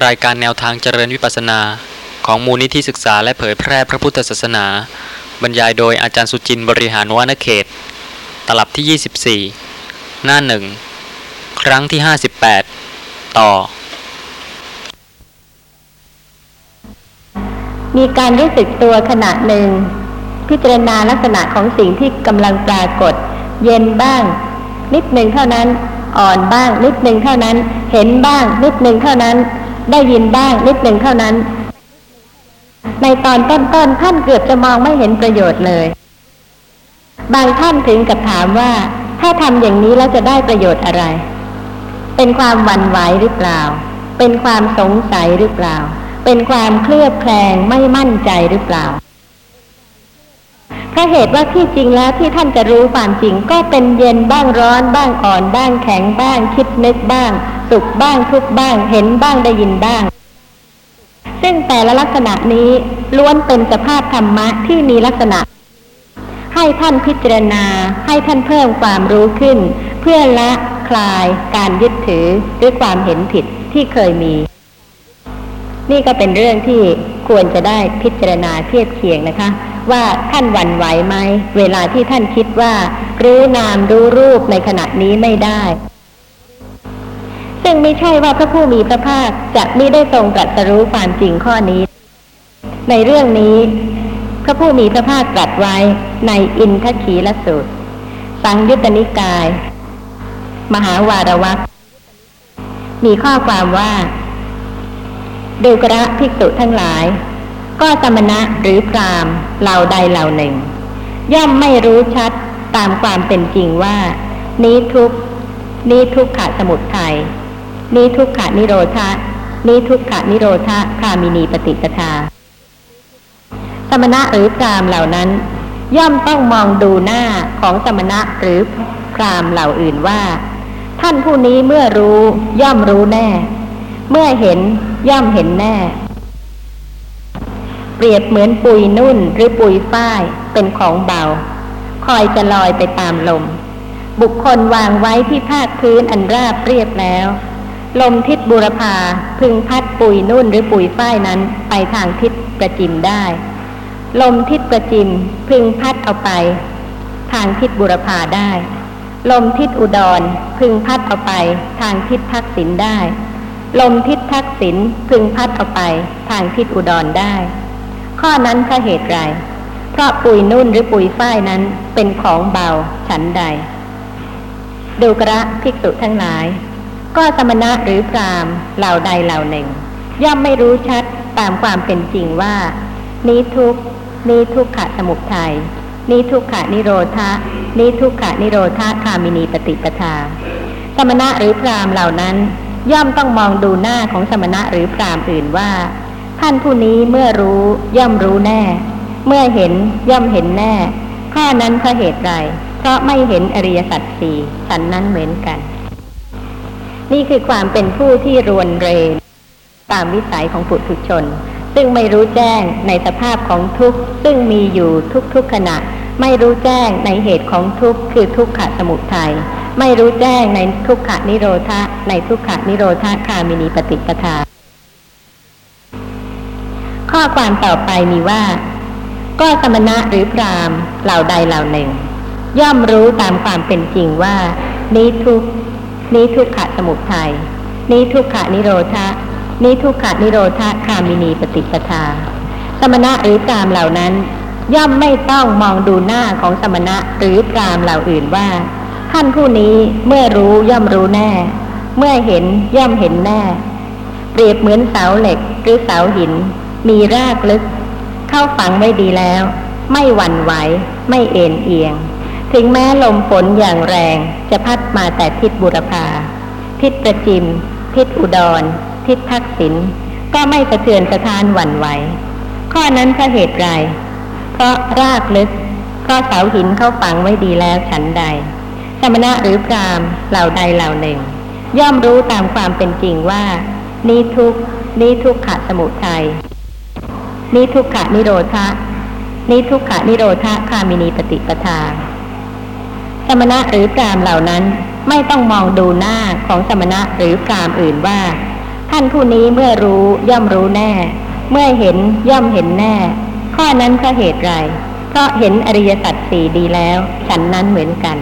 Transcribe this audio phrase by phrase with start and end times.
[0.00, 1.60] รายการแนวทางเจริญวิปัสนา
[2.26, 4.66] ของมูลนิธิศึกษาและเผยแพร่พระพุทธศาสนา
[5.42, 7.64] บรรยายโดยอาจารย์สุจินต์บริหารวานเขต
[8.46, 10.64] ตลับที่ 24 หน้าหนึ่ง
[11.62, 12.00] ครั้งที่
[12.68, 13.50] 58 ต่อ
[17.96, 19.66] มีการรู้สึกตัวขณะหนึ่ง
[20.48, 23.14] พิจารณาลักษณะของสิ่งที่กำลังปรากฏ
[23.64, 24.22] เย็นบ้าง
[24.94, 25.66] นิดหนึ่งเท่านั้น
[26.18, 27.56] อ่อนบ้างนิดหนึ่งเท่านั้น
[27.92, 29.36] เห็นบ้างนิดหนึ่งเท่านั้น
[29.90, 31.34] ได้ยินบ้างนิดหนึ่งเท่านั้น
[33.02, 35.86] ในตอนต้นๆท่านเกือบจะมองไม่เห็นประโยชน์เลย
[37.34, 38.72] บางท่านถึงกับถามว่า
[39.20, 41.04] ถ้าทำอย่างนี้แล้วจะได้ประโยชน์อะไร
[42.16, 43.60] เป็นความหวั่นไหวหรือเปล่า
[44.18, 45.76] เป็นความสงสัยหรือเปล่า
[46.24, 48.84] เป็นความเคลือบแคลงไม่มั่นใจหรือเปล่า
[50.92, 57.30] พราะเหตุว่าที่จริงแล้วที่ท่านจะรู้ความจริงก็เป็นเย็นบ้างร้อนบ้างอ่อนบ้างแข็งบ้าง คิดนึกบ้าง
[57.70, 60.02] สุขบ้างทุกบ้าง เห็นบ้างได้ยินบ้าง
[61.42, 62.70] ซึ่งแต่ละลักษณะนี้
[63.16, 65.38] ล้วนเป็นสภาพธรรมะที่มีลักษณะ
[66.54, 67.64] ให้ท่านพิจารณา
[68.06, 69.58] ให้ท่านเพิ่มความรู้ขึ้น
[70.00, 70.50] เพื่อละ
[70.88, 72.26] คลายการยึดถือ
[72.60, 74.34] ด้วยความเห็นผิดที่เคยมี
[75.90, 76.82] นี่ก็เป็นเรื่องที่
[77.28, 79.48] ควรจะได้พิจารณาเทียบเคียงนะคะ
[79.90, 81.16] ว่าท่านหวั่นไหวไหม
[81.58, 82.74] เวลาที่ท่านคิดว่า
[83.22, 85.62] รู้นามรู้รูปในขณะนี้ไม่ได้
[87.62, 91.82] ซึ่งไม่ใช่ว่าพระผู้มีพระภาคจะไม่ได้ทรงตรัสรู้ความจริงข้อนี้
[92.90, 93.56] ในเรื่องนี้
[94.44, 95.76] พระผู้มีพระภาคตรัสไว้
[96.26, 97.70] ในอินทขีลสูตร
[98.42, 99.46] สังยุตตนิกาย
[100.74, 101.58] มหาวารวัก
[103.04, 103.92] มีข้อความว่า
[105.64, 107.04] ดูกระภิกษุทั้งหลาย
[107.82, 109.26] ก็สมณะหรือพราม
[109.62, 110.54] เหล่าใดเหล่าหนึ่ง
[111.34, 112.32] ย่อมไม่รู้ชัด
[112.76, 113.96] ตามความเป็นจริงว่า
[114.64, 115.10] นี้ทุก
[115.90, 117.14] นี้ทุกขะสมุทัย
[117.96, 119.08] นี้ทุกขะนิโรธะ
[119.68, 122.12] นี้ทุกขะนิโรธะคามินีปฏิปทา
[123.90, 125.28] สมณะหรือพรามเหล่านั้น
[125.96, 127.22] ย่อมต้องมองดูหน้า
[127.60, 128.60] ของสมณะหรือ
[129.14, 130.20] พรามเหล่าอื่นว่า
[131.00, 132.20] ท่านผู้นี้เมื่อรู้
[132.62, 133.28] ย่อมรู้แน่
[134.10, 134.58] เมื่อเห็น
[135.08, 135.76] ย่อมเห็นแน่
[137.96, 140.20] เปรียบเหมือนปุยนุ่นหรือปุยฝ้าย
[140.52, 141.22] เป็นของเบา
[142.06, 143.42] คอยจะลอยไปตามลม
[144.20, 147.26] บุคคลวางไว้ที่ภาคพื้นอันราบเรียบแล้ว
[148.00, 148.94] ลมทิศบุรพา
[149.40, 153.24] พึงพัดปุยนุ่นหรือปุยฝ้ายนั้นไปทางทิศประจิมได้
[154.20, 155.08] ลมทิศประจิม
[155.48, 156.30] พึงพัดเอาไป
[157.32, 158.50] ทางทิศบุรพาได้
[159.30, 160.22] ลมทิศอุดร
[160.58, 161.32] พึงพัดเอาไป
[161.80, 162.98] ทางทิศทักษิณได้
[163.80, 164.76] ลมทิศทักษิณ
[165.08, 165.80] พึงพัดเอาไป
[166.30, 167.34] ทางทิศอุดรได้
[168.22, 169.18] ข้อนั้นเพราะเหตุไร
[169.92, 171.62] เพราะปุยนุ่นหรือปุยฝ้ายนั้น
[171.94, 172.68] เป็นของเบา
[173.08, 173.42] ฉันใด
[175.02, 176.44] ดูกระภิกษุทั้งหลาย
[177.16, 178.46] ก็สมณะหรือพราม
[178.78, 179.66] เหล่าใดเหล่าหนึ่ง
[180.24, 181.04] ย่อมไม่รู้ชัด
[181.38, 182.54] ตามความเป็นจริงว่า
[183.28, 183.74] นี้ทุก
[184.28, 185.52] นี้ทุกขะสมุทัย
[186.10, 187.30] นี้ทุกขะนิโรธะ
[187.78, 190.14] นี้ทุกขะนิโรธาคามินีปฏิปทา
[190.96, 192.36] สมณะหรือพรามเหล่านั้น
[192.92, 195.70] ย่อมต้องมองดูหน้าของสมณะหรือพรามอื่นว่า
[196.44, 197.62] ท่านผู้นี้เมื่อรู้
[197.98, 198.62] ย่อมรู้แน่
[199.26, 199.72] เมื่อเห็น
[200.10, 200.74] ย่อมเห็นแน่
[201.34, 202.32] ข้อนั้นเพราะเหตุไร
[202.78, 204.36] เพราะไม่เห็นอริยสัจสี่
[204.68, 205.58] ฉันนั้นเหมือนกัน
[207.12, 208.88] นี่คือความเป็นผู้ที่รวนเร
[209.92, 211.24] ตามวิสัยของปุถุชน
[211.74, 214.90] ซึ่งไม่รู้แจ้งในสภาพของทุกข์ ซึ่งมีอยู่
[215.34, 215.76] ทุกๆขณะ
[216.20, 219.32] ไม่รู้แจ้งในเหตุของทุกข์คือทุกขะสมุทัย
[219.78, 224.36] ไม่รู้แจ้งในทุกขะนิโรธะในทุกขะนิโรธาคามินีปฏิปทา
[227.12, 228.42] ข้อความต่อไปมีว่า
[229.40, 230.70] ก็สมณะหรือพราม
[231.04, 231.88] เหล่าใดเหล่าหนึ่ง
[232.60, 234.36] ย่อมรู้ตามความเป็นจริงว่า
[234.96, 235.42] นี้ทุก
[236.14, 237.30] นี้ทุกขะสมุทัย
[237.92, 239.06] นี้ทุกขะนิโรธะ
[239.64, 242.04] นี้ทุกขะนิโรธาคามินีปฏิปทา
[242.80, 244.12] สมณะหรือพรามเหล่านั้น
[244.74, 248.48] ย่อมไม่ต้องมองดูหน้าของสมณะหรือพรามเหล่าอื่นว่า
[249.12, 249.74] ท่านผู้นี้
[250.06, 251.30] เมื่อรู้ย่อมรู้แน่
[251.98, 252.44] เมื่อเห็น
[252.76, 253.40] ย่อมเห็นแน่
[254.32, 256.32] เปรียบเหมือนเสาเหล็กหรือเสาหิน
[256.88, 257.62] มีรากลึก
[258.28, 259.42] เข้าฝังไว้ดีแล้ว
[259.92, 260.52] ไม่หวั่นไหว
[261.10, 261.94] ไม่เอ็นเอียง
[262.52, 264.16] ถึงแม้ลมฝนอย่างแรง
[264.50, 266.06] จะพัดมาแต่ทิศบุรพา
[266.80, 267.44] ทิศประจิม
[267.96, 268.62] ทิศอุดร
[269.06, 269.74] ทิศทักษิณ
[270.34, 271.86] ก็ไม่สะเทือนสะท้านหวั่นไหว
[272.72, 273.68] ข้อนั้นเพราะเหตุไร
[274.52, 275.50] เพราะรากลึก
[276.02, 278.24] เพราะเสาหินเข้าฝังไว้ดีแล้วฉันใด
[279.00, 280.00] สมณะหรือพราม
[280.30, 281.18] เหล่าใดเหล่าหนึ่ง
[281.78, 283.44] ย่อมรู้ตามความเป็นจริงว่า
[284.08, 284.54] นี้ทุก
[285.00, 286.24] นี้ทุกขะสมุทัย
[287.54, 288.66] นี้ทุกขะนิโรธะ
[289.50, 291.78] นี้ทุกขะนิโรธาคามินีปฏิปทา
[293.26, 294.62] สมณะหรือพรามเหล่านั้น
[295.08, 296.16] ไม่ต้องมองดูหน้า
[296.46, 298.20] ของสมณะหรือพรามอื่นว่า
[298.90, 300.90] ท่านผู้นี้เมื่อรู้ย่อมรู้แน่
[301.50, 301.96] เมื่อเห็น
[302.30, 302.94] ย่อมเห็นแน่
[303.56, 304.52] ข้อนั้นเพราะเหตุไร
[305.10, 308.16] เพราะเห็นอริยสัจสี่ดีแล้วฉันนั้นเหมือนกัน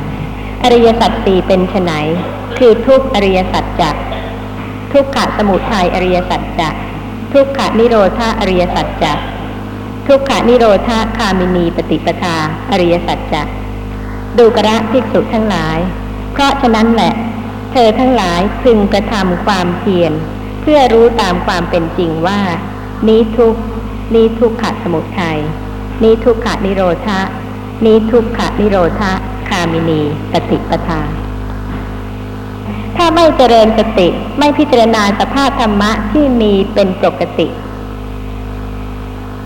[0.62, 1.92] อริยสัจสี่เป็นไน
[2.58, 3.90] คือทุกอริยสัจจะ
[4.92, 6.70] ทุกขะสมุทัยอริยสัจจะ
[7.32, 9.12] ทุกขนิโรธาอริยสัจจะ
[10.06, 12.36] ทุกขนิโรธาคามินีปฏิปทา
[12.70, 13.42] อริยสัจจะ
[14.38, 15.78] ดูกระภิกษุทั้งหลาย
[16.32, 17.12] เพราะฉะนั้นแหละ
[17.72, 20.12] เธอทั้งหลายพึงกระทำความเพียร
[20.60, 22.40] เพื่อรู้ตามความเป็นจริงว่า
[23.08, 23.54] นี้ทุก
[24.14, 25.38] นี้ทุกขะสมุทัย
[26.02, 27.20] นี้ทุกขะนิโรธา
[27.86, 29.12] นี้ทุกขะนิโรธา
[29.48, 30.00] คามินี
[30.32, 31.00] ปฏิปทา
[33.02, 34.08] ถ้าไม่เจริญสติ
[34.38, 37.48] ไม่พิจารณาสภาพธรรมะที่มีเป็นปกติ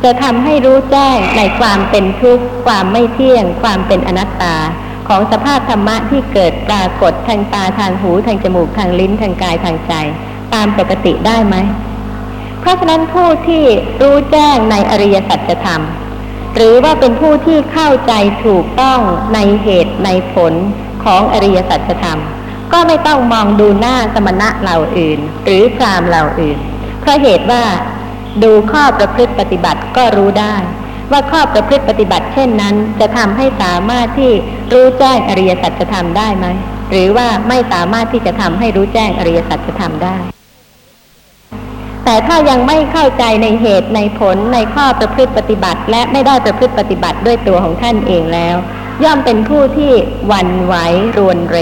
[0.03, 4.57] จะทำให้รู้แจ้งในความเป็นทุกข์ ความไม่เที่ยง ความเป็นอนัตตา
[5.09, 9.93] ของสภาพธรรมะที่เกิดปรากฏทางตาทางหูทางจมูกทางลิ้นทางกายทางใจ
[10.55, 11.57] ตามปกติได้ไหม
[12.61, 13.65] เพราะฉะนั้นผู้ที่
[14.03, 15.83] รู้แจ้งในอริยสัจธรรม
[16.55, 18.13] หรือว่าเป็นผู้ที่เข้าใจ
[18.45, 18.99] ถูกต้อง
[19.35, 20.53] ในเหตุในผล
[21.05, 22.21] ของอริยสัจธรรม
[22.75, 26.59] ก็ไม่ต้องมองดูหน้าสมณะเหล่าอื่น หรือพรามเหล่าอื่น
[27.01, 27.63] เพราะเหตุว่า
[28.43, 30.55] ดูข้อประพฤติปฏิบัติก็รู้ได้
[31.11, 34.33] ว่าข้อประพฤติปฏิบัติเช่นนั้น จะทำให้สามารถที่
[34.73, 36.47] รู้แจ้งอริยสัจธรรมได้ไหม
[36.91, 40.17] หรือว่าไม่สามารถที่จะทำให้รู้แจ้งอริยสัจธรรมได้
[42.05, 48.57] แต่ถ้ายังไม่เข้าใจในเหตุในผลในข้อประพฤติปฏิบัติ และไม่ได้ประพฤติปฏิบัติด้วยตัวของท่านเองแล้ว
[49.05, 49.93] ย่อมเป็นผู้ที่
[50.33, 50.75] วันไหว
[51.17, 51.59] รวนเร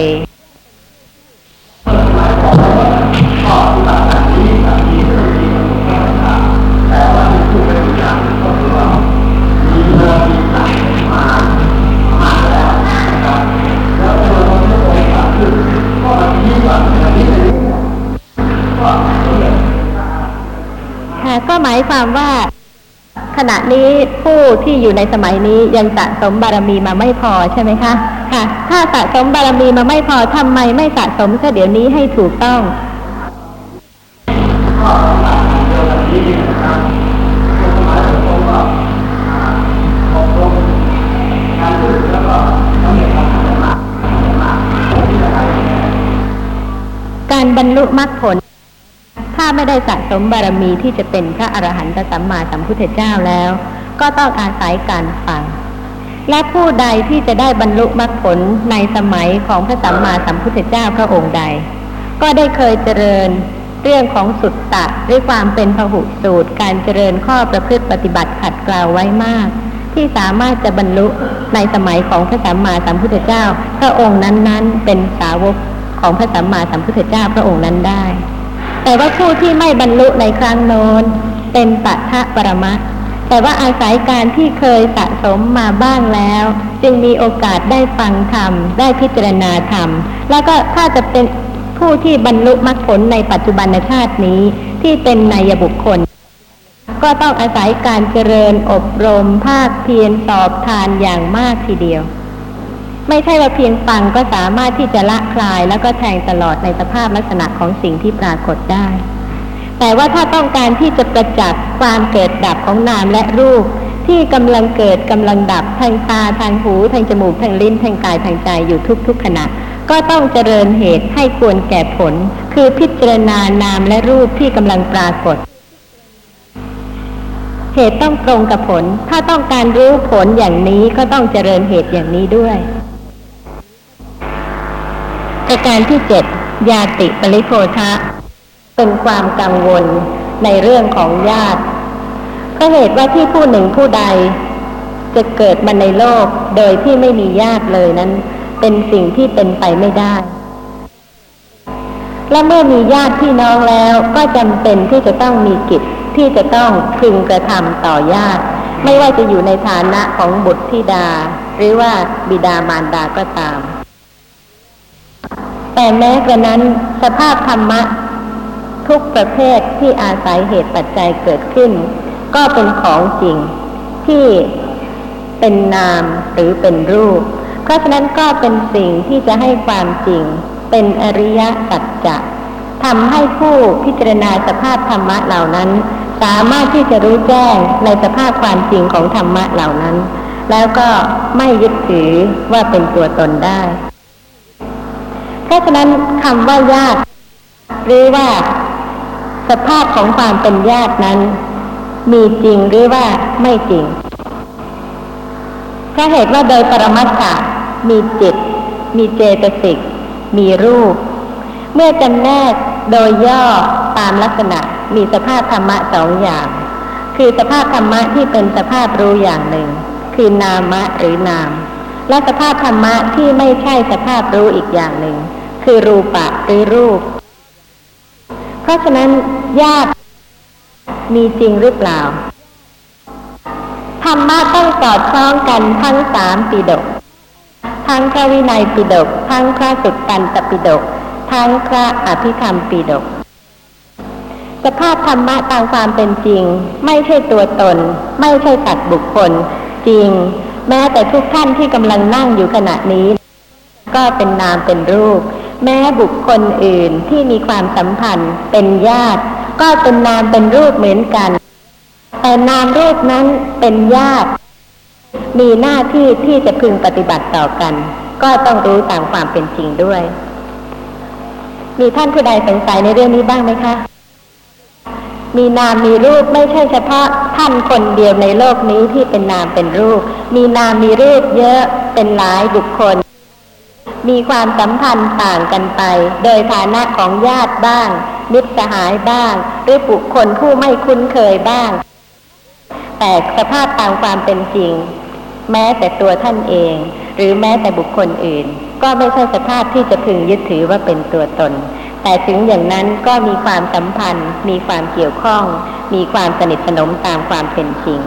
[23.50, 23.89] ณะนี้
[24.23, 27.93] ผู้ที่อยู่ในสมัยนี้ยังสะสมบารมีมาไม่พอใช่ไหมคะ
[28.33, 32.61] ค่ะ ถ้าสะสมบารมีมาไม่พอทำไมไม่สะสมซะเดี๋ยวนี้ให้ถูกต้อง
[47.33, 48.42] การบรรลุมรรคผล
[49.56, 53.50] ไม่ได้สะสมบารมีที่จะเป็นพระอรหันตสัมมาสัมพุทธเจ้าแล้ว
[54.00, 55.43] ก็ต้องอาศัยการฟัง
[56.31, 58.38] และผู้ใดที่จะได้บรรลุมรรคผล
[58.70, 61.43] ในสมัยของพระสัมมาสัมพุทธเจ้าพระองค์ใด
[62.22, 63.28] ก็ได้เคยเจริญ
[63.84, 69.46] เรื่องของสุตตะด้วยความเป็นพหุสูตร การเจริญข้อประพฤติปฏิบัติขัดเกลาไว้มาก
[69.94, 71.06] ที่สามารถจะบรรลุ
[71.55, 73.44] ในสมัยของพระสัมมาสัมพุทธเจ้า
[73.81, 75.56] พระองค์นั้นๆ เป็นสาวก
[76.00, 78.05] ของพระสัมมาสัมพุทธเจ้าพระองค์นั้นได้
[78.84, 81.02] แต่ว่าผู้ที่ไม่บรรลุในครั้งโน้น
[81.52, 82.73] เป็นปัทะปรมะ
[83.29, 86.44] แต่ว่าอาศัยการที่เคยสะสมมาบ้างแล้ว
[86.82, 89.88] จึงมีโอกาสได้ฟังธรรม ได้พิจารณาธรรม
[90.31, 91.25] แล้วก็ถ้าจะเป็น
[91.79, 94.40] ผู้ที่บรรลุมรรคผลในปัจจุบันชาตินี้
[94.82, 95.99] ที่เป็นนายบุคคล
[97.02, 102.02] ก็ต้องอาศัยการเจริญอบรมภาคเพียรสอบทานอย่างมากทีเดียว
[103.08, 108.88] ไม่ใช่ว่าเพียงฟังก็สามารถที่จะละคลายแล้วก็แทงตลอดในสภาพลักษณะของสิ่งที่ปรากฏได้
[109.78, 113.65] แต่ว่าถ้าต้องการที่จะประจักษ์ความเกิดดับของนามและรูป
[114.06, 119.44] ที่กำลังเกิดกำลังดับทางตาทางหูทางจมูกทางลิ้นทางกายทางใจอยู่ทุกๆขณะ
[119.91, 122.15] ก็ต้องเจริญเหตุให้ควรแก่ผล
[122.55, 125.36] คือพิจารณานามและรูปที่กำลังปรากฏ
[127.74, 132.56] เหตุต้องตรงกับผล ถ้าต้องการรู้ผลอย่างนี้ก็ต้องเจริญเหตุอย่างนี้ด้วย
[135.55, 136.25] ประการที่เจ็ด
[136.71, 137.93] ยาติปริโภทะ
[138.77, 139.85] เป็นความกังวล
[140.44, 141.63] ในเรื่องของญาติ
[142.55, 144.03] เพราะเหตุว่าที่ผู้หนึ่งผู้ใด
[145.15, 148.11] จะเกิดมาในโลกโดยที่ไม่มีญาติเลยนั้น
[148.61, 150.15] เป็นสิ่งที่เป็นไปไม่ได้
[152.31, 155.82] และเมื่อมีญาติพี่น้องแล้วก็จำเป็นที่จะต้องมีกิจ
[156.17, 158.43] ที่จะต้องพึงกระทำต่อญาติ
[158.85, 161.06] ไม่ว่าจะอยู่ในฐานะของบุตรธิดา
[161.56, 161.93] หรือว่า
[162.29, 163.59] บิดามารดาก็ตาม
[165.74, 166.60] แต่แม้กระนั้น
[167.02, 167.82] สภาพธรรมะ
[168.88, 171.70] ทุกประเภทที่อาศัยเหตุปัจจัยเกิดขึ้น
[172.34, 173.36] ก็เป็นของจริง
[174.06, 174.26] ที่
[175.41, 177.20] เป็นนามหรือเป็นรูป
[177.64, 180.24] เพราะฉะนั้นก็เป็นสิ่งที่จะให้ความจริง
[180.70, 182.17] เป็นอริยสัจจะ
[182.84, 185.70] ทำให้ผู้พิจารณาสภาพธรรมะเหล่านั้น
[186.22, 189.96] สามารถที่จะรู้แจ้งในสภาพความจริงของธรรมะเหล่านั้น
[190.50, 190.88] แล้วก็
[191.36, 192.10] ไม่ยึดถือ
[192.52, 193.60] ว่าเป็นตัวตนได้
[195.53, 195.89] ราะฉะนั้น
[196.25, 197.01] คำว่าญาติ
[197.87, 198.29] หรือว่า
[199.49, 201.19] สภาพของความเป็นญาตินั้น
[202.13, 203.05] มีจริงหรือว่า
[203.43, 203.85] ไม่จริง
[205.93, 207.32] เพราะเหตุว่าโดยปรมัตถะ
[207.89, 208.35] มีจิต
[208.97, 209.79] มีเจตสิก
[210.39, 210.94] มีรูป
[211.75, 212.55] เมื่อจำแนก
[212.93, 213.44] โดยย่อ
[213.99, 214.61] ตามลักษณะ
[214.94, 216.49] มีสภาพธรรมะสองอย่าง
[217.17, 219.69] คือสภาพธรรมะที่เป็นสภาพรู้อย่างหนึ่ง
[220.15, 221.51] คือนามะหรือนาม
[222.09, 225.17] และสภาพธรรมะที่ไม่ใช่สภาพรู้อีกอย่างหนึ่ง
[225.64, 227.00] คือรูปะหรือรูป
[228.62, 229.10] เพราะฉะนั้น
[229.62, 229.90] ญาติ
[231.14, 232.00] มีจริงหรือเปล่า
[234.04, 236.82] ธรรมะต้องสอดคล้องกันทั้งสามปิฎก
[237.88, 240.82] ทั้งพระวินัยปิฎกทั้งพระสุตตันตปิฎก
[241.32, 243.04] ทั้งพระอภิธรรมปิฎก
[244.64, 246.42] สภาพธรรมะตามความเป็นจริง
[246.86, 247.76] ไม่ใช่ตัวตน
[248.20, 249.31] ไม่ใช่สัตว์บุคคล
[249.88, 250.08] จริง
[250.69, 253.06] แม้แต่ทุกท่านที่กำลังนั่งอยู่ขณะนี้
[253.94, 255.20] ก็เป็นนามเป็นรูป
[255.64, 259.22] แม้บุคคลอื่นที่มีความสัมพันธ์เป็นญาติ
[259.60, 261.31] ก็เป็นนามเป็นรูปเหมือนกัน
[262.20, 263.26] แต่นามรูปนั้น
[263.60, 264.31] เป็นญาติ
[265.38, 267.74] มีหน้าที่ที่จะพึงปฏิบัติต่อกัน
[268.22, 270.02] ก็ต้องรู้ตามความเป็นจริงด้วย
[271.78, 273.74] มีท่านผู้ใดสงสัยในเรื่องนี้บ้างไหมคะ
[275.36, 280.00] มีนามมีรูปไม่ใช่เฉพาะท่านคนเดียวในโลกนี้ที่เป็นนามเป็นรูป
[280.34, 281.62] มีนามมีรูปเยอะ
[281.94, 282.96] เป็นหลายบุคคล
[284.08, 285.82] มีความสัมพันธ์ต่างกันไป
[286.24, 287.89] โดยฐานะของญาติบ้าง
[288.32, 289.34] มิตรสหายบ้าง
[289.65, 291.70] หรือบุคคลผู้ไม่คุ้นเคยบ้าง
[292.98, 294.72] แต่สภาพตามความเป็นจริง
[295.53, 296.74] แม้แต่ตัวท่านเอง
[297.17, 298.46] หรือแม้แต่บุคคลอื่น
[298.82, 301.53] ก็ไม่ใช่สภาพที่จะพึงยึดถือว่าเป็นตัวตน
[302.03, 305.44] แต่ถึงอย่างนั้นก็มีความสัมพันธ์ มีความเกี่ยวข้อง
[305.94, 308.01] มีความสนิทสนมตามความเป็นจริง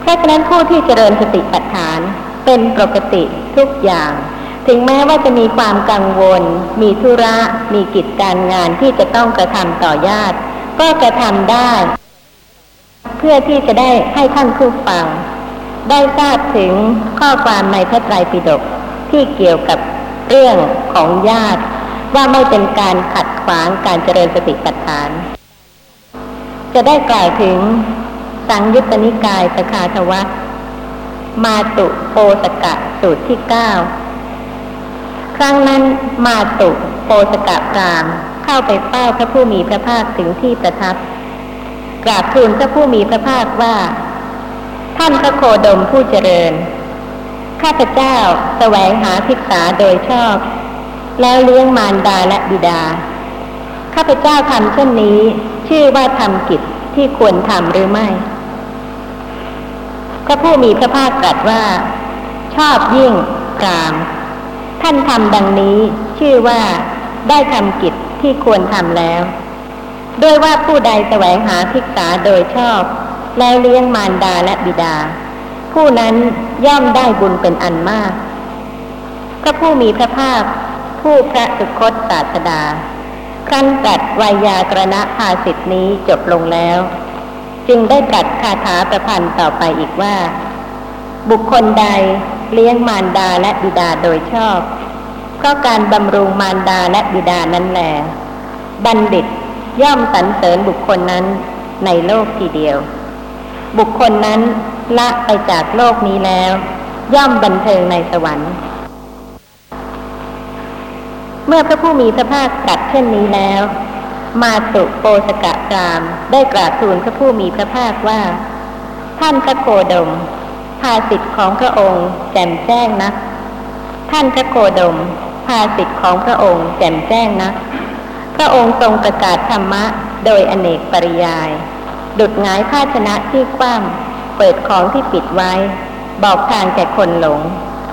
[0.00, 2.00] เพราะฉะนั้นผู้ที่เจริญสติปัฏฐาน
[2.44, 3.22] เป็นปกติ
[3.56, 4.12] ทุกอย่าง
[4.66, 6.42] ถึงแม้ว่าจะมีความกังวล
[6.82, 7.36] มีธุระ
[7.74, 10.36] มีกิจการงานที่จะต้องกระทำต่อญาติ
[10.80, 11.72] ก็กระทำได้
[13.18, 15.06] เพื่อที่จะได้ให้ท่านผู้ฟัง
[15.90, 16.72] ได้ทราบถึง
[17.20, 18.62] ข้อความในพระไตรปิฎก
[19.10, 19.78] ที่เกี่ยวกับ
[20.28, 20.56] เรื่อง
[20.94, 21.62] ของญาติ
[22.14, 25.10] ว่าไม่เป็นการขัดขวางการเจริญสติปัฏฐาน
[26.74, 27.56] จะได้กล่าวถึง
[28.48, 30.26] สังยุตตนิกายสคาทวัต
[31.44, 33.70] มาตุโปสกะสูตรที่เก้า
[35.36, 35.82] ครั้งนั้น
[36.26, 36.70] มาตุ
[37.04, 38.04] โปสกะพราม
[38.44, 40.96] เข้าไปเฝ้าพระผู้มีพระภาคถึงที่ประทับ
[42.04, 43.76] กราบทูลพระผู้มีพระภาคว่า
[44.96, 46.52] ท่านพระโคดมผู้เจริญ
[47.62, 48.16] ข้าพเจ้า
[48.58, 50.36] แสวงหาภิกษาโดยชอบ
[51.20, 52.82] แล้วเลี้ยงมารดาและบิดา
[53.94, 55.20] ข้าพเจ้าทำเช่นนี้
[55.68, 56.60] ชื่อว่าทำกิจ
[56.94, 58.08] ที่ควรทำหรือไม่
[60.30, 61.64] ระผู้มีพระภาคตรัสว่า
[62.56, 63.12] ชอบยิ่ง
[63.58, 63.94] พราม
[64.82, 65.78] ท่านทำดังนี้
[66.18, 66.60] ชื่อว่า
[67.28, 69.22] ได้ทำกิจที่ควรทำแล้ว
[70.22, 72.80] ด้วยว่าผู้ใดแสวงหาภิกษาโดยชอบ
[73.38, 74.96] แล้วเลี้ยงมารดาและบิดา
[75.72, 76.14] ผู้นั้น
[76.66, 78.12] ย่อมได้บุญเป็นอันมาก
[79.42, 80.42] พระผู้มีพระภาค
[81.00, 82.62] ผู้พระสุคตศาสดา
[83.48, 86.78] ครั้นตรัสวายากรณภาสิทธินี้จบลงแล้ว
[87.72, 90.14] จึงได้ตรัสคาถาประพันธ์ต่อไปอีกว่า
[91.30, 91.86] บุคคลใด
[92.52, 94.58] เลี้ยงมารดาและบิดาโดยชอบ
[95.38, 97.80] เพราะการบำรุงมารดาและบิดานั้นแหล
[98.84, 99.26] บัณฑิต
[99.82, 101.24] ย่อมสรรเสริญบุคคลนั้น
[101.84, 102.76] ในโลกทีเดียว
[103.78, 104.40] บุคคลนั้น
[104.98, 106.52] ละไปจากโลกนี้แล้ว
[107.14, 108.52] ย่อมบันเทิงในสวรรค์
[111.46, 113.62] เมื่อพระผู้มีพระภาคตรัสเช่นนี้แล้ว
[114.42, 118.20] มาตุโปสกะกราม ได้กราบทูลพระผู้มีพระภาคว่า
[119.20, 120.10] ท่านพระโคดม
[120.80, 123.10] ภาสิทธิ์ของพระองค์ แจ่มแจ้งนะ
[124.10, 124.96] ท่านพระโคดม
[125.46, 127.50] ภาสิทธิ์ของพระองค์ แจ่มแจ้งนะ
[128.36, 129.84] พระองค์ทรงประกาศธรรมะ
[130.26, 131.50] โดยอเนกปริยาย
[132.18, 135.52] ดุดงายภาชนะที่คว่ำเปิดของที่ปิดไว้
[136.24, 137.40] บอกทางแก่คนหลง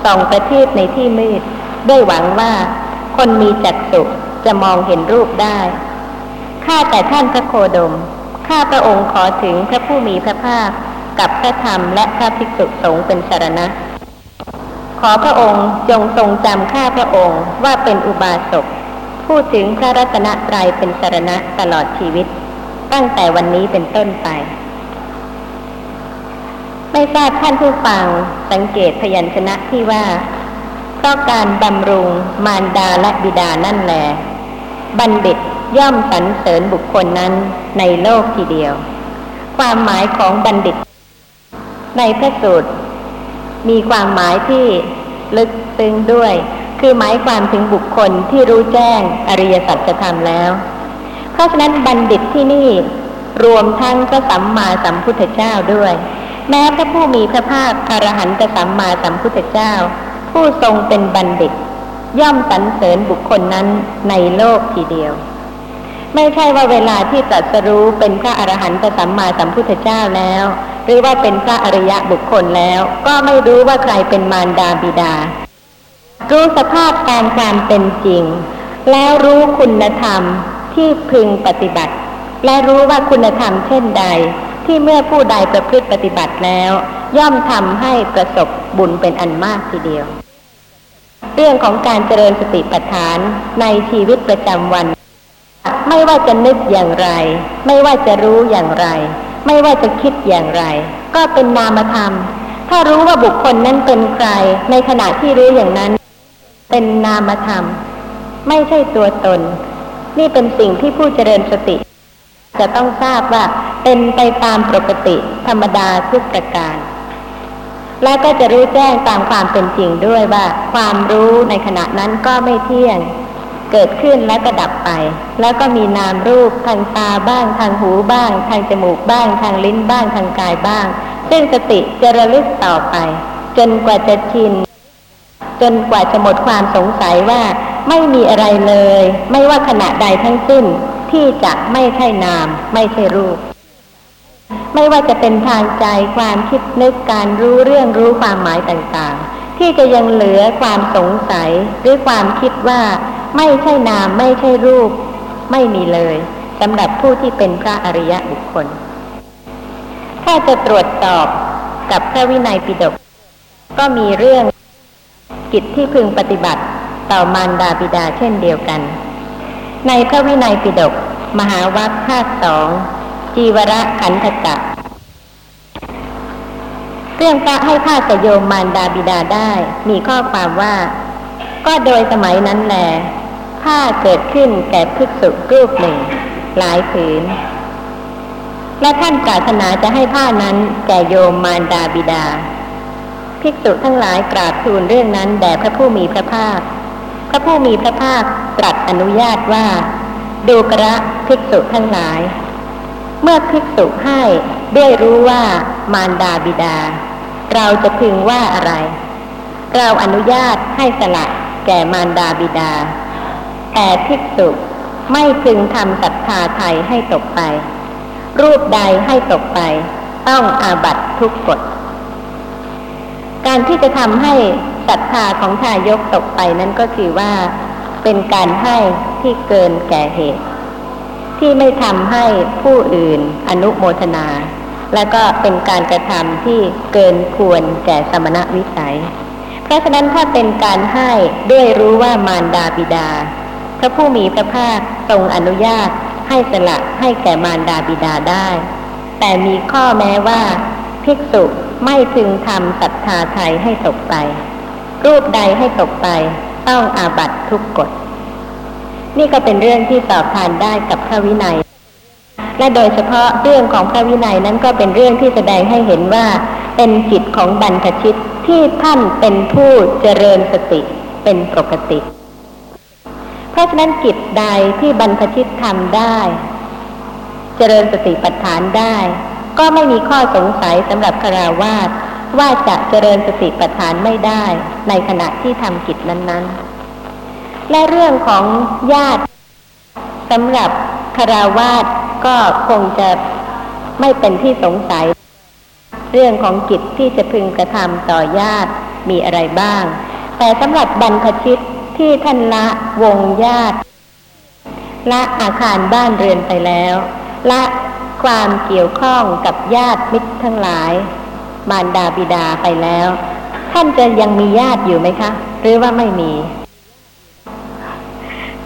[0.03, 1.41] ส่องประทีปในที่มืด
[1.89, 2.53] ด้วยหวังว่า
[3.17, 4.01] คนมีจักษุ
[4.46, 5.60] จะมองเห็นรูปได้
[6.68, 7.94] ข้าแต่ท่านพระโคดม
[8.48, 10.70] ข้าพระองค์ขอถึงพระผู้มีพระภาค
[11.20, 13.66] กับพระธรรมและพระภิกษุสงฆ์เป็นสารณะ
[15.00, 18.66] ขอพระองค์จงทรงจำข้าพระองค์ว่าเป็นอุบาสก
[19.28, 22.26] พูดถึงพระรัตนตรัยเป็นสารณะตลอดชีวิต
[22.94, 24.28] ตั้งแต่วันนี้เป็นต้นไป
[26.92, 28.06] ไม่ทราบท่านผู้ฟัง
[28.52, 30.04] สังเกตพยัญชนะที่ว่า
[30.98, 32.08] เพราะการบำรุง
[32.46, 33.94] มารดาและบิดานั่นแหล
[35.00, 35.38] บัณฑิต
[35.78, 37.34] ย่อมสรรเสริญบุคคลนั้น
[37.80, 38.74] ในโลกทีเดียว
[39.58, 40.76] ความหมายของบัณฑิต
[41.98, 42.70] ในพระสูตร
[43.70, 44.66] มีความหมายที่
[45.38, 46.34] ลึกซึ้งด้วย
[46.80, 50.50] คือหมายความถึงบุคคลที่รู้แจ้งอริยสัจธรรมแล้ว
[51.34, 52.70] เพราะฉะนั้นบัณฑิตที่นี่
[53.44, 55.94] รวมทั้งพระสัมมาสัมพุทธเจ้าด้วย
[56.50, 59.74] แม้พระผู้มีพระภาคอรหันตสัมมาสัมพุทธเจ้า
[60.32, 61.54] ผู้ทรงเป็นบัณฑิต
[62.20, 63.68] ย่อมสรรเสริญบุคคลนั้น
[64.10, 65.14] ในโลกทีเดียว
[66.16, 70.44] ไม่ใช่ว่าเวลาที่ตรัสรู้เป็นพระอรหันตสัมมาสัมพุทธเจ้าแล้ว
[70.86, 75.14] หรือว่าเป็นพระอริยะบุคคลแล้ว ก็ไม่รู้ว่าใครเป็นมารดาบิดา
[76.32, 78.24] รู้สภาพการความเป็นจริง
[78.92, 80.22] แล้วรู้คุณธรรม
[80.74, 81.96] ที่พึงปฏิบัติ
[82.46, 84.06] และรู้ว่าคุณธรรมเช่นใด
[84.66, 86.72] ที่เมื่อผู้ใดประพฤติปฏิบัติแล้ว
[87.18, 88.48] ย่อมทำให้ประสบ
[88.78, 90.06] บุญเป็นอันมากทีเดียว
[91.36, 93.18] เรื่องของการเจริญสติปัฏฐาน
[93.62, 94.86] ในชีวิตประจำวัน
[95.89, 97.10] ไม่ว่าจะนึกอย่างไร
[97.67, 98.88] ไม่ว่าจะรู้อย่างไร
[99.48, 100.63] ไม่ว่าจะคิดอย่างไร
[101.15, 102.12] ก็เป็นนามธรรม
[102.70, 104.27] ถ้ารู้ว่าบุคคลนั้นเป็นใคร
[104.72, 105.91] ในขณะที่รู้อย่างนั้น
[106.72, 107.63] เป็นนามธรรม
[108.48, 109.39] ไม่ใช่ตัวตน
[110.17, 111.77] นี่เป็นสิ่งที่ผู้เจริญสติ
[112.60, 113.44] จะต้องทราบว่า
[113.84, 115.15] เป็นไปตามปกติ
[115.48, 116.77] ธรรมดาทุกประการ
[118.03, 123.00] และก็จะรู้แจ้งตามความเป็นจริงด้วยว่า ความรู้ในขณะนั้นก็ไม่เที่ยง
[123.72, 124.90] เกิดขึ้นแล้วก็ดับไป
[125.42, 130.86] แล้วก็มีนามรูปทางตาบ้างทางหูบ้าง ทางจมูกบ้าง ทางลิ้นบ้างทางกายบ้าง
[131.30, 132.96] ซึ่งสติจะระลึกต่อไป
[133.58, 134.54] จนกว่าจะชิน
[135.62, 137.42] จนกว่าจะหมดความสงสัยว่า
[137.90, 140.66] ไม่มีอะไรเลย ไม่ว่าขณะใดทั้งสิ้น
[141.12, 143.38] ที่จะไม่ใช่นาม ไม่ใช่รูป
[144.76, 151.50] ไม่ว่าจะเป็นทางใจความคิดนึกการรู้เรื่องรู้ความหมายต่างๆ ที่จะยังเหลือความสงสัย
[151.82, 152.82] หรือความคิดว่า
[153.36, 154.90] ไม่ใช่นามไม่ใช่รูป
[155.52, 156.16] ไม่มีเลย
[156.60, 158.66] สำหรับผู้ที่เป็นพระอริยะบุคคล
[160.24, 161.28] ถ้าจะตรวจสอบ
[161.92, 162.94] กับพระวินัยปิฎก
[163.80, 164.44] ก็มีเรื่อง
[165.54, 166.64] กิจที่พึงปฏิบัติ
[167.12, 168.82] ต่อมารดาบิดาเช่นเดียวกัน
[169.88, 170.94] ในพระวินัยปิฎก
[171.40, 172.68] มหาวัคภาคสอง
[173.36, 174.56] จีวรขันธกะ
[177.18, 179.52] เรื่องพระให้ผ้าสยโยมมารดาบิดาได้
[179.90, 180.74] มีข้อความว่า
[181.67, 182.75] ก็โดยสมัยนั้นแหล
[183.63, 185.97] ผ้าเกิดขึ้นแก่ภิกษุรูปหนึ่ง
[186.58, 187.23] หลายผืน
[188.82, 190.56] และท่านปรารถนาจะให้ผ้านั้น
[190.88, 192.25] แก่โยมมารดาบิดา
[193.41, 196.60] ภิกษุทั้งหลายกราบทูลเรื่องนั้นแด่พระผู้มีพระภาค
[197.30, 198.23] พระผู้มีพระภาค
[198.60, 199.67] ตรัสอนุญาตว่า
[200.49, 200.95] ดูกระ
[201.27, 202.19] ภิกษุทั้งหลาย
[203.23, 204.21] เมื่อภิกษุให้
[204.75, 205.43] ด้วยรู้ว่า
[205.93, 206.77] มารดาบิดา
[207.53, 208.73] เราจะพึงว่าอะไร
[209.75, 211.27] เราอนุญาตให้สละ
[211.67, 212.73] แก่มารดาบิดา
[213.73, 214.47] แต่ภิกษุ
[215.12, 217.41] ไม่พึงทำศรัทธาไทยให้ตกไป
[218.41, 219.60] รูปใดให้ตกไป
[220.30, 221.60] ต้องอาบัตทุกกฎ
[223.45, 224.34] การที่จะทำให้
[224.88, 227.32] ศรัทธาของทายกตกไปนั้นก็คือว่า
[228.03, 228.77] เป็นการให้
[229.21, 230.43] ที่เกินแก่เหตุ
[231.39, 232.25] ที่ไม่ทำให้
[232.62, 234.27] ผู้อื่นอนุโมทนา
[234.93, 236.60] และก็เป็นการกระทำที่
[236.93, 238.97] เกินควรแก่สมณวิสัย
[239.67, 241.12] เพราะฉะนั้นถ้าเป็นการให้
[241.51, 243.10] ด้วยรู้ว่ามารดาบิดา
[243.80, 245.89] พระผู้มีพระภาคทรงอนุญาต
[246.30, 248.47] ให้สละให้แก่มารดาบิดาได้
[249.19, 250.41] แต่มีข้อแม้ว่า
[251.03, 251.43] ภิกษุ
[251.86, 254.13] ไม่พึงทำศรัทธาไทยให้ตกไป
[255.06, 256.08] รูปใดให้ตกไป
[256.67, 257.89] ต้องอาบัตทุกกฎ
[259.17, 261.58] นี่ก็เป็นเรื่องที่สอบทานได้กับพระวินัย
[262.58, 266.25] และโดยเฉพาะเรื่องของพระวินัยนั้นก็เป็นเรื่องที่แสดงให้เห็นว่า
[266.75, 268.15] เป็นจิตของบรรพชิต
[268.48, 270.82] ที่ท่านเป็นผู้เจริญสติ
[271.24, 272.00] เป็นปกติ
[273.52, 274.46] เพราะฉะนั้นกิจใด
[274.80, 276.18] ที่บรรพชิตทำได้
[277.58, 278.96] เจริญสติปัฏฐานได้
[279.60, 281.90] ก็ไม่มีข้อสงสัยสำหรับคาราวาส
[282.40, 284.46] ว่าจะเจริญสติปัฏฐานไม่ได้
[284.90, 288.44] ในขณะที่ทำกิจนั้นๆ และเรื่องของ
[288.94, 289.24] ญาติ
[290.32, 290.70] สำหรับ
[291.18, 291.86] คาราวาส
[292.26, 292.36] ก็
[292.68, 293.10] คงจะ
[294.00, 295.06] ไม่เป็นที่สงสัย
[296.13, 298.72] เรื่องของกิจที่จะพึงกระทำต่อญาติ
[299.10, 299.84] มีอะไรบ้าง
[300.38, 301.60] แต่สำหรับบรรพชิต
[301.98, 302.65] ที่ท่านละ
[303.04, 303.78] วงญาติ
[305.12, 306.96] ละอาคารบ้านเรือนไปแล้ว
[307.52, 307.63] ละ
[308.24, 310.91] ความเกี่ยวข้องกับญาติมิตรทั้งหลาย
[311.70, 313.08] มารดาบิดาไปแล้ว
[313.74, 315.30] ท่านจะยังมีญาติอยู่ไหมคะ
[315.62, 316.32] หรือว่าไม่มี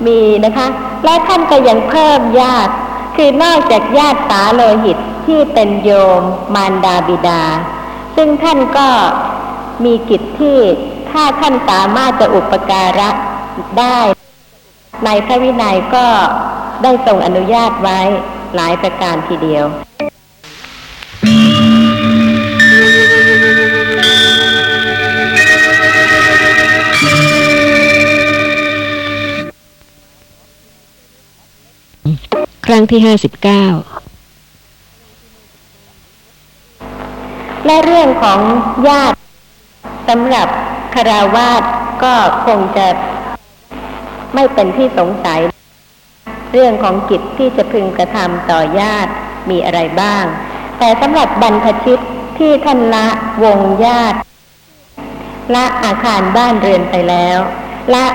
[0.05, 0.67] มีนะคะ
[1.05, 2.73] และท่านก็ยังเพิ่มญาติ
[3.15, 6.21] คือนอกจากญาติสาโลหิต ที่เป็นโยม
[6.55, 7.43] มารดาบิดา
[8.15, 8.89] ซึ่งท่านก็
[9.85, 10.59] มีกิจที่
[11.11, 13.09] ถ้าท่านสามารถจะอุปการะ
[13.79, 13.99] ได้
[15.05, 16.07] ในพระวินัยก็
[16.83, 17.99] ได้ทรงอนุญาตไว้
[18.55, 19.65] หลายประการทีเดียว
[32.65, 33.65] ใรั้งที่ห้าสิบเก้า
[37.65, 38.39] และเรื่องของ
[38.89, 39.17] ญาติ
[40.09, 40.47] สำหรับ
[40.95, 41.63] คาราวาส
[42.03, 42.13] ก็
[42.45, 42.87] คงจะ
[44.35, 45.41] ไม่เป็นที่สงสัย
[46.51, 49.11] เรื่องของกิจที่จะพึงกระทำต่อญาติ
[49.49, 50.25] มีอะไรบ้าง
[50.79, 51.99] แต่สำหรับบรรพชิต
[52.37, 53.07] ที่ท่านละ
[53.43, 54.17] วงญาติ
[55.55, 57.37] ละอาคารบ้านเรือนไปแล้ว
[57.93, 58.05] ละ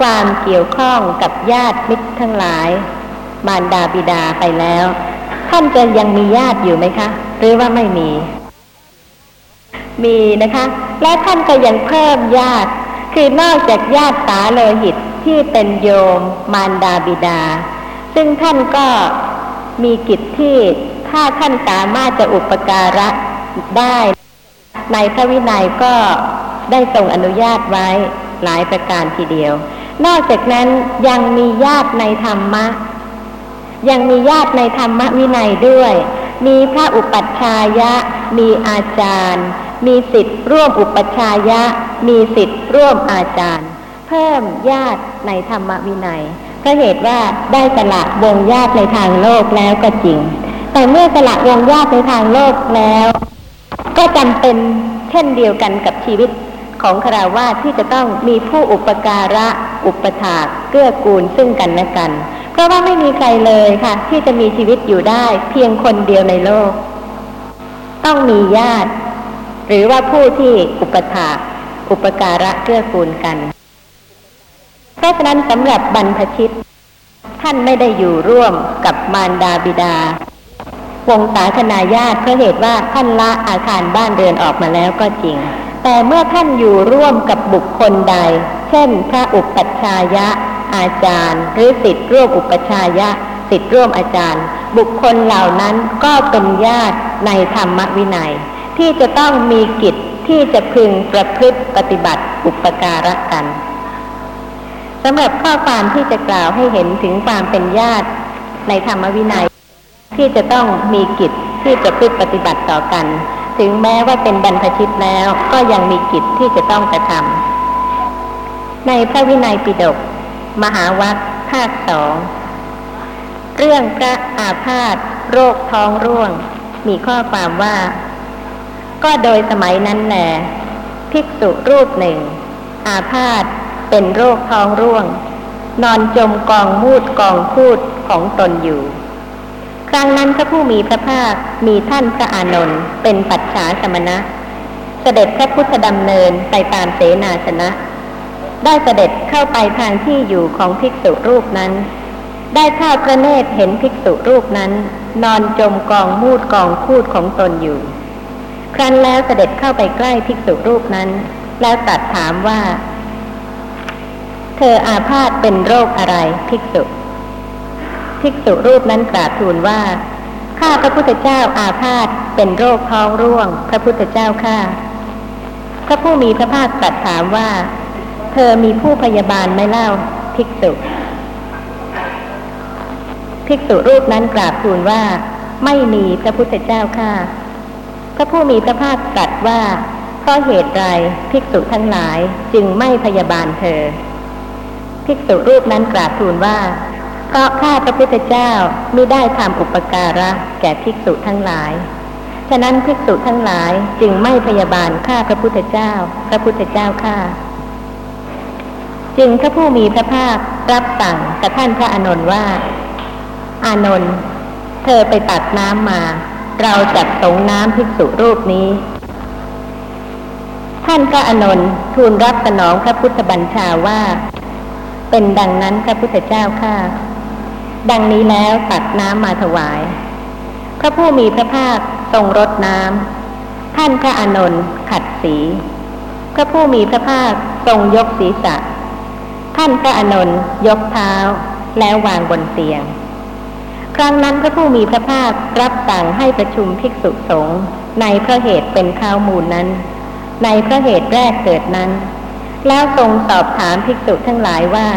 [0.00, 2.68] ความเกี่ยวข้องกับญาติมิตรทั้งหลาย
[3.46, 4.84] มารดาบิดาไปแล้ว
[5.50, 8.10] ท่านจะยังมีญาติอยู่ไหมคะ หรือว่าไม่มี
[10.04, 10.64] มีนะคะ
[11.02, 12.70] และท่านก็ยังเพิ่มญาติ
[13.14, 16.20] คือนอกจากญาติสาโลหิตที่เป็นโยม
[16.52, 17.40] มารดาบิดา
[18.14, 18.86] ซึ่งท่านก็
[19.82, 20.58] มีกิจที่
[21.08, 23.08] ถ้าท่านสามารถจะอุปการะ
[23.78, 23.98] ได้
[24.92, 25.94] ในพระวินัยก็
[26.70, 27.88] ได้ทรงอนุญาตไว้
[28.44, 29.52] หลายประการทีเดียว
[30.06, 30.68] นอกจากนั้น
[31.08, 32.66] ยังมีญาติในธรรมะ
[33.90, 35.94] ยังมีญาติในธรรมวินัยด้วย
[36.46, 37.94] มีพระอุปัชฌายะ
[38.38, 39.46] มีอาจารย์
[39.86, 41.62] มีสิทธิ์ร่วมอุปชายะ
[42.08, 43.68] มีสิทธิ์ร่วมอาจารย์
[44.08, 46.22] เพิ่มญาติในธรรมวินัย
[46.60, 47.18] เพราะเหตุว่า
[47.52, 50.20] ได้สละวงญาติในทางโลกแล้วก็จริง
[50.72, 53.06] แต่เมื่อสละวงญาติในทางโลกแล้ว
[53.98, 54.56] ก็จำเป็น
[55.10, 56.30] เช่นเดียวกันกับชีวิต
[56.82, 59.48] ของคราวาสที่จะต้องมีผู้อุปการะ
[59.86, 62.10] อุปถากเกื้อกูลซึ่งกันและกัน
[62.52, 66.70] เพราะว่าไม่มีใครเลยค่ะ ที่จะมีชีวิตอยู่ได้เพียงคนเดียวในโลก
[68.04, 68.90] ต้องมีญาติ
[69.68, 71.28] หรือว่าผู้ที่อุปถา
[71.90, 73.36] อุปการะเกื้อกูลกัน
[74.96, 76.52] เพราะฉะนั้นสำหรับบรรพชิต
[77.42, 79.94] ท่านไม่ได้อยู่ร่วมกับมารดาบิดา
[81.10, 85.38] วงศาคณาญาติเพราะเหตุว่าท่านละอาคารบ้านเรือนออกมาแล้วก็จริง
[85.82, 88.16] แต่เมื่อท่านอยู่ร่วมกับบุคคลใด
[88.70, 90.28] เช่น พระอุปัชฌายะ
[90.76, 93.08] อาจารย์ หรือสิทธิร่วมอุปัชฌายะ
[93.50, 94.44] สิทธิร่วมอาจารย์
[94.76, 95.74] บุคคลเหล่านั้น
[96.04, 96.96] ก็เป็นญาติ
[97.26, 98.32] ในธรรมวินัย
[98.78, 99.94] ที่จะต้องมีกิจ
[100.28, 103.44] ที่จะพึงประพฤติปฏิบัติอุปการะกัน
[105.02, 108.08] สำหรับข้อความที่จะกล่าวให้เห็นถึงความเป็นญาติ
[108.68, 109.46] ในธรรมวินัย
[110.16, 111.32] ที่จะต้องมีกิจ
[111.62, 113.06] ที่จะพึ่งปฏิบัติต่อกัน
[113.58, 119.96] ถึงแม้ว่าเป็นบรรพชิตแล้วก็ยังมีกิจที่จะต้องกระทำในพระวินัยปิฎก
[120.62, 121.16] มหาวัค
[121.50, 122.14] ภาคสอง
[123.58, 124.96] เรื่องพระอาพาธ
[125.30, 126.30] โรคท้องร่วง
[126.88, 127.76] มีข้อความว่า
[129.04, 130.16] ก็โดยสมัยนั้นแหล
[131.12, 132.18] ภิกษุรูปหนึ่ง
[132.86, 133.44] อาพาธ
[133.90, 135.04] เป็นโรคท้องร่วง
[135.82, 138.82] นอนจมกองมูดกองพูดของตนอยู่
[139.90, 141.34] ครั้งนั้นพระผู้มีพระภาค
[141.66, 144.16] มีท่านพระอานนท์เป็นปัจฉาสมณะ
[145.02, 147.68] เสด็จพระพุทธดำเนินไปตามเสนาสนะ
[148.64, 151.72] ได้เสด็จเข้าไปทางที่อยู่ของภิกษุรูปนั้น
[152.54, 154.72] ได้ทอดพระเนตรเห็นภิกษุรูปนั้น
[155.24, 157.80] นอนจมกองมูดกองพูดของตนอยู่
[158.74, 161.08] ครั้นแล้วเสด็จเข้าไปใกล้ภิกษุรูปนั้น
[161.62, 162.60] แล้วตรัสถามว่า
[164.56, 166.16] เธออาพาธเป็นโรคอะไร
[166.48, 166.82] ภิกษุ
[168.20, 169.80] ภิกษุรูปนั้นกราบทูลว่า
[170.60, 174.58] ข้าพระพุทธเจ้าอาพาธเป็นโรคท้องร่วง พระพุทธเจ้าข้า
[175.86, 177.50] พระผู้มีพระภาคตรัสถามว่า
[178.32, 179.88] เธอมีผู้พยาบาลไหมเล่า
[180.36, 180.70] ภิกษุ
[183.46, 185.02] ภิกษุรูปนั้นกราบทูลว่า
[185.64, 187.12] ไม่มีพระพุทธเจ้าข้า
[188.16, 189.60] พระผู้มีพระภาคตรัสว่า
[190.20, 190.84] เพราะเหตุไร
[191.30, 192.18] ภิกษุทั้งหลาย
[192.54, 193.80] จึงไม่พยาบาลเธอ
[195.06, 196.58] ภิกษุรูปนั้นกราบทูลว่า
[197.28, 198.50] เพราะข้าพระพุทธเจ้า
[198.94, 201.72] ไม่ได้ทำอุปการะแก่ภิกษุทั้งหลาย
[202.48, 205.92] ฉะนั้นภิกษุทั้งหลายจึงไม่พยาบาลข้าพระพุทธเจ้า
[206.28, 207.18] พระพุทธเจ้าข้า
[209.18, 210.38] จึงพระผู้มีพระภาค
[210.72, 212.44] รับสั่งกับท่านพระอานนท์ว่า
[213.66, 214.14] อานนท์
[214.84, 216.02] เธอไปตักน้ำมา
[216.62, 218.68] เราจัดสงน้ำภิกษุรูปนี้
[220.86, 224.00] ท่านพระอนนท์ทูลรับสนองพระพุทธบัญชาว่า
[225.10, 226.74] เป็นดังนั้นพระพุทธเจ้าข้า
[227.90, 229.80] ดังนี้แล้วตักน้ำมาถวาย
[230.80, 231.78] พระผู้มีพระภาค
[232.12, 235.36] ทรงรดน้ำท่านพระอนนท์ขัดสี
[236.34, 237.32] พระผู้มีพระภาค
[237.66, 238.56] ทรงยกศีรษะ
[239.56, 241.12] ท่านพระอนนท์ยกเท้า
[241.78, 242.82] แล้ววางบนเตียง
[243.96, 247.60] ครั้งนั้นพระผู้มีพระภาครับสั่งให้ประชุมภิกษุสงฆ์
[248.00, 249.68] ในพระเหตุเป็นข้าวมูลนั้น
[250.44, 251.90] ในพระเหตุแรกเกิดนั้น
[252.68, 254.88] แล้วทรงสอบถามภิกษุทั้งหลายว่า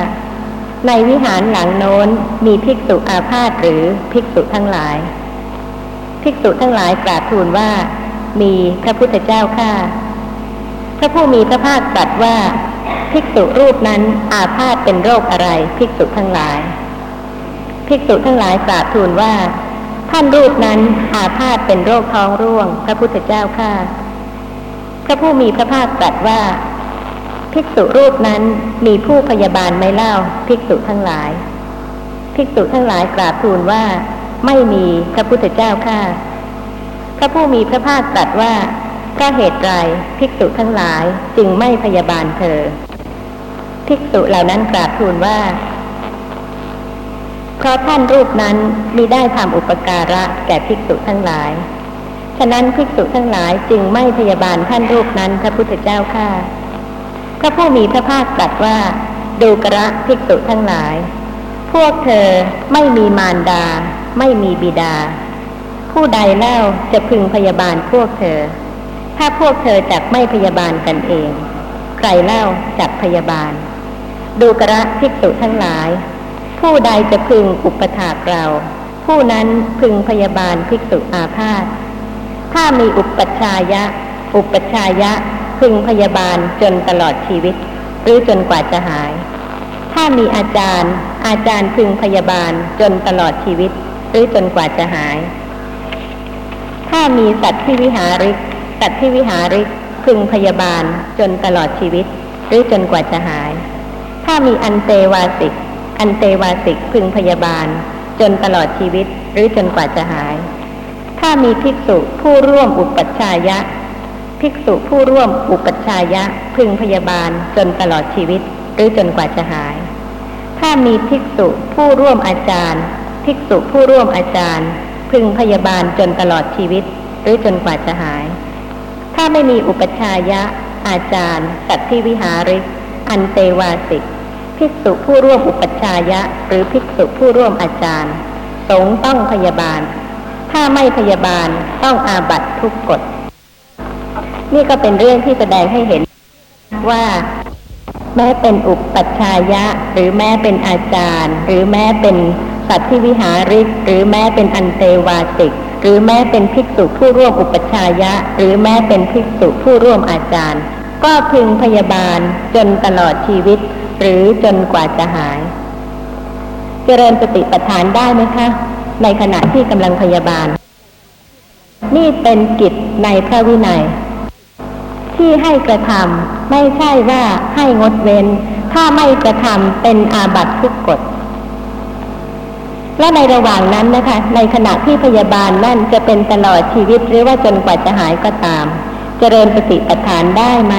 [0.87, 2.07] ในวิหารหลังโน้น
[2.45, 3.81] มีภิกษุอาพาธหรือ
[4.11, 4.97] ภิกษุทั้งหลาย
[6.23, 7.69] ภิกษุทั้งหลายกราบทูลว่า
[8.41, 9.71] มีพระพุทธเจ้าข้า
[10.97, 12.37] พระผู้มีพระภาคตรัสว่า
[13.11, 14.01] ภิกษุรูปนั้น
[14.33, 16.59] อาพาธเป็นโรคอะไร ภิกษุทั้งหลาย
[17.87, 19.33] ภิกษุทั้งหลายกราบทูลว่า
[20.11, 20.79] ท่านรูปนั้น
[21.15, 23.71] อาพาธเป็นโรคท้องร่วง พระพุทธเจ้าข้า
[25.05, 26.41] พระผู้มีพระภาคตรัสว่า
[27.53, 28.41] ภิกษุรูปนั้น
[28.85, 30.13] มีผู้พยาบาลไหม่เล่า
[30.47, 31.29] ภิกษุทั้งหลาย
[32.35, 33.83] ภิกษุทั้งหลายกราบทูลว่า
[34.45, 35.99] ไม่มีพระพุทธเจ้าข้า
[37.17, 38.53] พระผู้มีพระภาคตรัสว่า
[39.13, 39.71] เพระเหตุไร
[40.19, 41.03] ภิกษุทั้งหลาย
[41.37, 42.59] จึงไม่พยาบาลเธอ
[43.87, 45.37] ภิกษุเหล่านั้นกราบทูลว่า
[47.57, 48.57] เพราะท่านรูปนั้น
[48.97, 51.51] มีได้ทำอุปการะแก่ภิกษุทั้งหลาย
[52.37, 56.29] ฉะนั้นภิกษุทั้งหลายจึงไม่พยาบาลท่านรูปนั้นพระพุทธเจ้าข้า
[57.39, 58.77] พระผู้มีพระภาคตรัสว่า
[59.41, 60.95] ดูกระภิกษุทั้งหลาย
[61.73, 62.27] พวกเธอ
[62.73, 63.65] ไม่มีมารดา
[64.19, 64.95] ไม่มีบิดา
[65.91, 66.57] ผู้ใดเล่า
[66.91, 68.39] จะพึงพยาบาลพวกเธอ
[69.17, 71.31] ถ้าพวกเธอจักไม่พยาบาลกันเอง
[71.97, 72.43] ใครเล่า
[72.79, 73.51] จักพยาบาล
[74.41, 75.89] ดูกระภิกษุทั้งหลาย
[76.59, 78.43] ผู้ใดจะพึงอุปถากเรา
[79.05, 79.47] ผู้นั้น
[79.79, 81.63] พึงพยาบาลภิกษุอาพาธ
[82.53, 83.83] ถ้ามีอุปชายะ
[84.35, 85.11] อุปชายะ
[85.59, 87.55] พึงพยาบาลจนตลอดชีวิต
[88.03, 89.11] หรือจนกว่าจะหาย
[89.93, 90.93] ถ้ามีอาจารย์
[91.27, 93.71] อาจารย์พึงพยาบาลจนตลอดชีวิต
[94.09, 95.17] หรือจนกว่าจะหาย
[96.89, 98.37] ถ้ามีสัตว์ที่วิหาริก
[98.79, 99.67] สัตว์ที่วิหาริก
[100.05, 100.83] พึงพยาบาล
[101.19, 102.05] จนตลอดชีวิต
[102.47, 103.51] หรือจนกว่าจะหาย
[104.25, 105.53] ถ้ามีอันเตวาสิก
[105.99, 107.67] อันเตวาสิกพึงพยาบาล
[108.19, 110.35] จนตลอดชีวิตหรือจนกว่าจะหาย
[111.19, 113.59] ถ้ามีภิกษุผู้ร่วมอุปัชฌายะ
[114.41, 116.23] ภิกษุผู้ร่วมอุปัชฌายะ
[116.55, 118.41] พึงพยาบาลจนตลอดชีวิต
[118.75, 119.75] หรือจนกว่าจะหาย
[120.59, 122.83] ถ้ามีภิกษุผู้ร่วมอาจารย์
[123.25, 124.69] ภิกษุผู้ร่วมอาจารย์
[125.11, 126.83] พึงพยาบาลจนตลอดชีวิต
[127.21, 128.25] หรือจนกว่าจะหาย
[129.15, 130.41] ถ้าไม่มีอุปชฌายะ
[130.87, 132.63] อาจารย์สัตว์ที่วิหาริก
[133.09, 134.03] อันเตวาสิก
[134.57, 138.13] ภิกษุผู้ร่วมอุปัชฌายะ หรือภิกษุผู้ร่วมอาจารย์
[138.69, 139.79] สงต้องพยาบาล
[140.51, 141.47] ถ้าไม่พยาบาล
[141.83, 143.01] ต้องอาบัตทุกกฎ
[144.53, 146.01] นี่ก็เป็นเรื่องที่แสดงให้เห็น
[146.89, 147.05] ว่า
[148.15, 152.17] แม้เป็นอุปัชฌายะ หรือแม้เป็นอาจารย์ หรือแม้เป็น
[152.69, 160.61] สัตว์ที่วิหาริก หรือแม้เป็นอันเตวาสิก หรือแม้เป็นภิกษุผู้ร่วมอุปัชฌายะ หรือแม้เป็นภิกษุผู้ร่วมอาจารย์
[161.03, 162.19] ก็พึงพยาบาล
[162.55, 163.59] จนตลอดชีวิต
[163.99, 165.39] หรือจนกว่าจะหาย
[166.85, 168.47] เจริญสติปัฏฐานได้ไหมคะ
[169.03, 170.47] ในขณะที่กำลังพยาบาล
[171.95, 173.83] นี่เป็นกิจในพระวินัย
[175.15, 177.23] ที่ให้กระทำไม่ใช่ว่า
[177.55, 178.25] ให้งดเว้น
[178.73, 180.99] ถ้าไม่กระทำเป็นอาบัติทุกกฎ
[182.99, 188.65] และในระหว่างนั้นนะคะ ในขณะที่พยาบาลนั่นจะเป็นตลอดชีวิตหรือว่าจนกว่าจะหายก็ตาม
[189.19, 190.75] เจริญสติปัฏฐานได้ไหม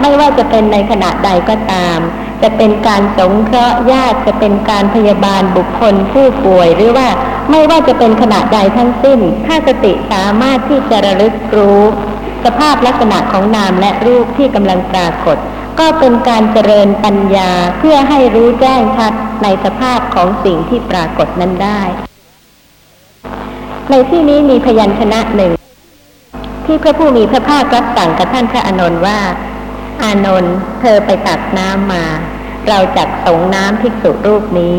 [0.00, 1.98] ไม่ว่าจะเป็นในขณะใดก็ตาม
[2.42, 7.08] จะเป็นการสงเคราะห์ญาติจะเป็นการพยาบาลบุคคลผู้ป่วย หรือว่า
[7.50, 11.82] ไม่ว่าจะเป็นขณะใดทั้งสิ้น ถ้าสติสามารถที่จะระลึกรู้
[12.44, 15.36] สภาพลักษณะของนามและรูปที่กำลังปรากฏ
[15.78, 21.82] ก็เป็นการเจริญปัญญาเพื่อให้รู้แจ้งชัดในสภาพของสิ่งที่ปรากฏนั้นได้
[23.90, 25.52] ในที่นี้มีพยัญชนะหนึ่ง
[26.66, 29.18] ที่พระผู้มีพระภาครับสั่งกับท่านพระอานนท์ว่า
[30.02, 32.04] อานนท์เธอไปตักน้ำมา
[32.68, 34.76] เราจักสงน้ำภิกษุรูปนี้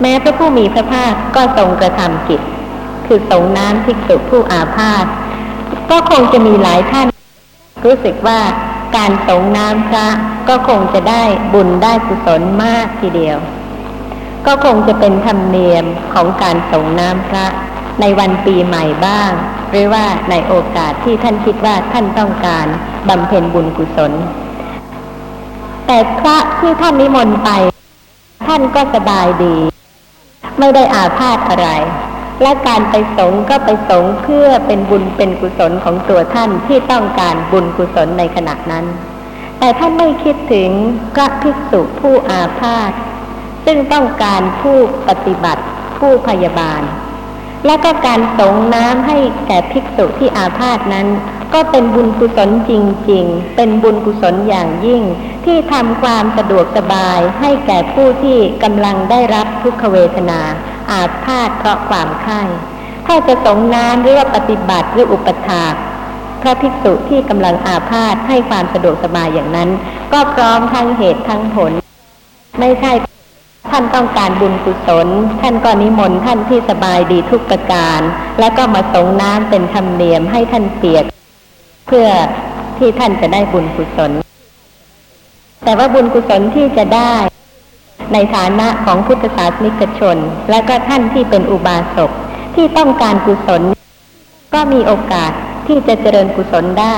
[0.00, 2.40] แม้พระผู้มีพระภาคก็ทรงกระทำกิจ
[3.06, 5.06] คือสงน้ำภิกษุผู้อาพาธ
[5.90, 7.06] ก็คงจะมีหลายท่าน
[7.84, 8.40] รู้สึกว่า
[8.96, 10.08] การสงน้ำพระ
[10.48, 13.38] ก็คงจะได้บุญได้กุศลมากทีเดียว
[14.46, 17.46] ก็คงจะเป็นธรรมเนียมของการสงน้ำพระ
[18.00, 19.32] ในวันปีใหม่บ้าง
[19.72, 22.66] หรือว่าในโอกาสที่ท่านคิดว่าท่านต้องการ
[23.08, 24.12] บำเพ็ญบุญกุศล
[25.86, 27.50] แต่พระที่ท่านนิมนต์ไป
[28.46, 29.56] ท่านก็สบายดี
[30.58, 31.68] ไม่ได้อาพาธอะไร
[32.42, 38.86] และการไปสงฆ์ก็ไปสงฆ์เพื่อเป็นบุญเป็นกุศลของตัวท่านที่ต้องการบุญกุศลในขณะนั้น
[39.58, 40.70] แต่ท่านไม่คิดถึง
[41.14, 42.92] พระภิกษุผู้อาพาธ
[43.64, 45.62] ซึ่งต้องการผู้ปฏิบัติ
[45.98, 46.82] ผู้พยาบาล
[47.66, 51.08] และก็การสงน้ำให้แก่ภิกษุที่อาพาธนั้น
[51.54, 52.72] ก็เป็นบุญกุศลจ
[53.10, 55.02] ริง ๆ เป็นบุญกุศลอย่างยิ่ง
[55.44, 60.40] ที่ทำความสะดวกสบายให้แก่ผู้ที่กำลังได้รับทุกขเวทนา
[60.90, 62.42] อาพาธเพราะความไข้
[63.06, 65.74] ถ้าจะสงน้ำหรือว่าปฏิบัติหรืออุปถาก
[66.42, 69.70] พระภิกษุที่กำลังอาพาธให้ความสะดวกสบายอย่างนั้น
[70.12, 71.72] ก็พร้อมทั้งเหตุทั้งผล
[72.60, 72.92] ไม่ใช่
[73.70, 75.08] ท่านต้องการบุญกุศล
[75.40, 78.00] ท่านก็นิมนต์ท่านที่สบายดีทุกประการ
[78.40, 81.04] แล้วก็มาสงน้ำเป็นธรรมเนียมให้ท่านเปียก
[81.86, 82.08] เพื่อ
[82.78, 84.12] ที่ท่านจะได้บุญกุศล
[85.64, 87.14] แต่ว่าบุญกุศลที่จะได้
[88.12, 90.16] ในฐานะของพุทธศาสนิกชน
[90.50, 92.10] และก็ท่านที่เป็นอุบาสก
[92.54, 93.62] ที่ต้องการกุศล
[94.54, 95.32] ก็มีโอกาส
[95.66, 96.96] ที่จะเจริญกุศลได้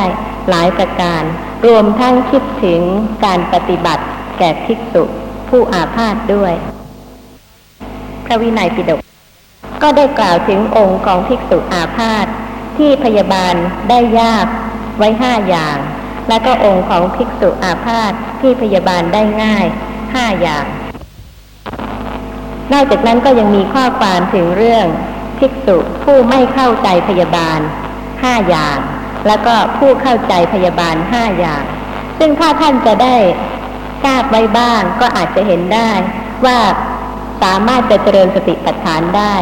[0.49, 1.23] หลายประการ
[1.67, 2.81] รวมทั้งคิดถึง
[3.25, 4.05] การปฏิบัติ
[4.39, 5.05] แก่ภิกษุ
[5.57, 6.55] ผู้อาพาธด้วย
[8.25, 9.01] พระวินัยปิฎก
[9.83, 12.27] ก็ได้กล่าวถึงองค์ของภิกษุอาพาธ
[12.77, 13.55] ที่พยาบาล
[13.89, 14.47] ได้ยาก
[14.99, 15.79] ไว้ห้าอย่าง
[16.29, 19.67] และก็องค์ของภิกษุอาพาธที่พยาบาลได้ง่าย
[20.15, 20.67] ห้าอย่าง
[22.73, 24.87] นอกจากนั้นก็ยังมีข้อความถึงเรื่อง
[25.39, 27.59] ภิกษุผู้ไม่เข้าใจพยาบาล
[28.23, 28.79] ห้าอย่าง
[29.27, 31.63] แล้วก็ผู้เข้าใจพยาบาลห้าอย่าง
[32.19, 33.17] ซึ่งถ้าท่านจะได้
[34.05, 35.91] ทราบไว้บ้าง ก็อาจจะเห็นได้
[36.45, 36.59] ว่า
[37.43, 39.35] สามารถจะเจริญสติปัฏฐานได้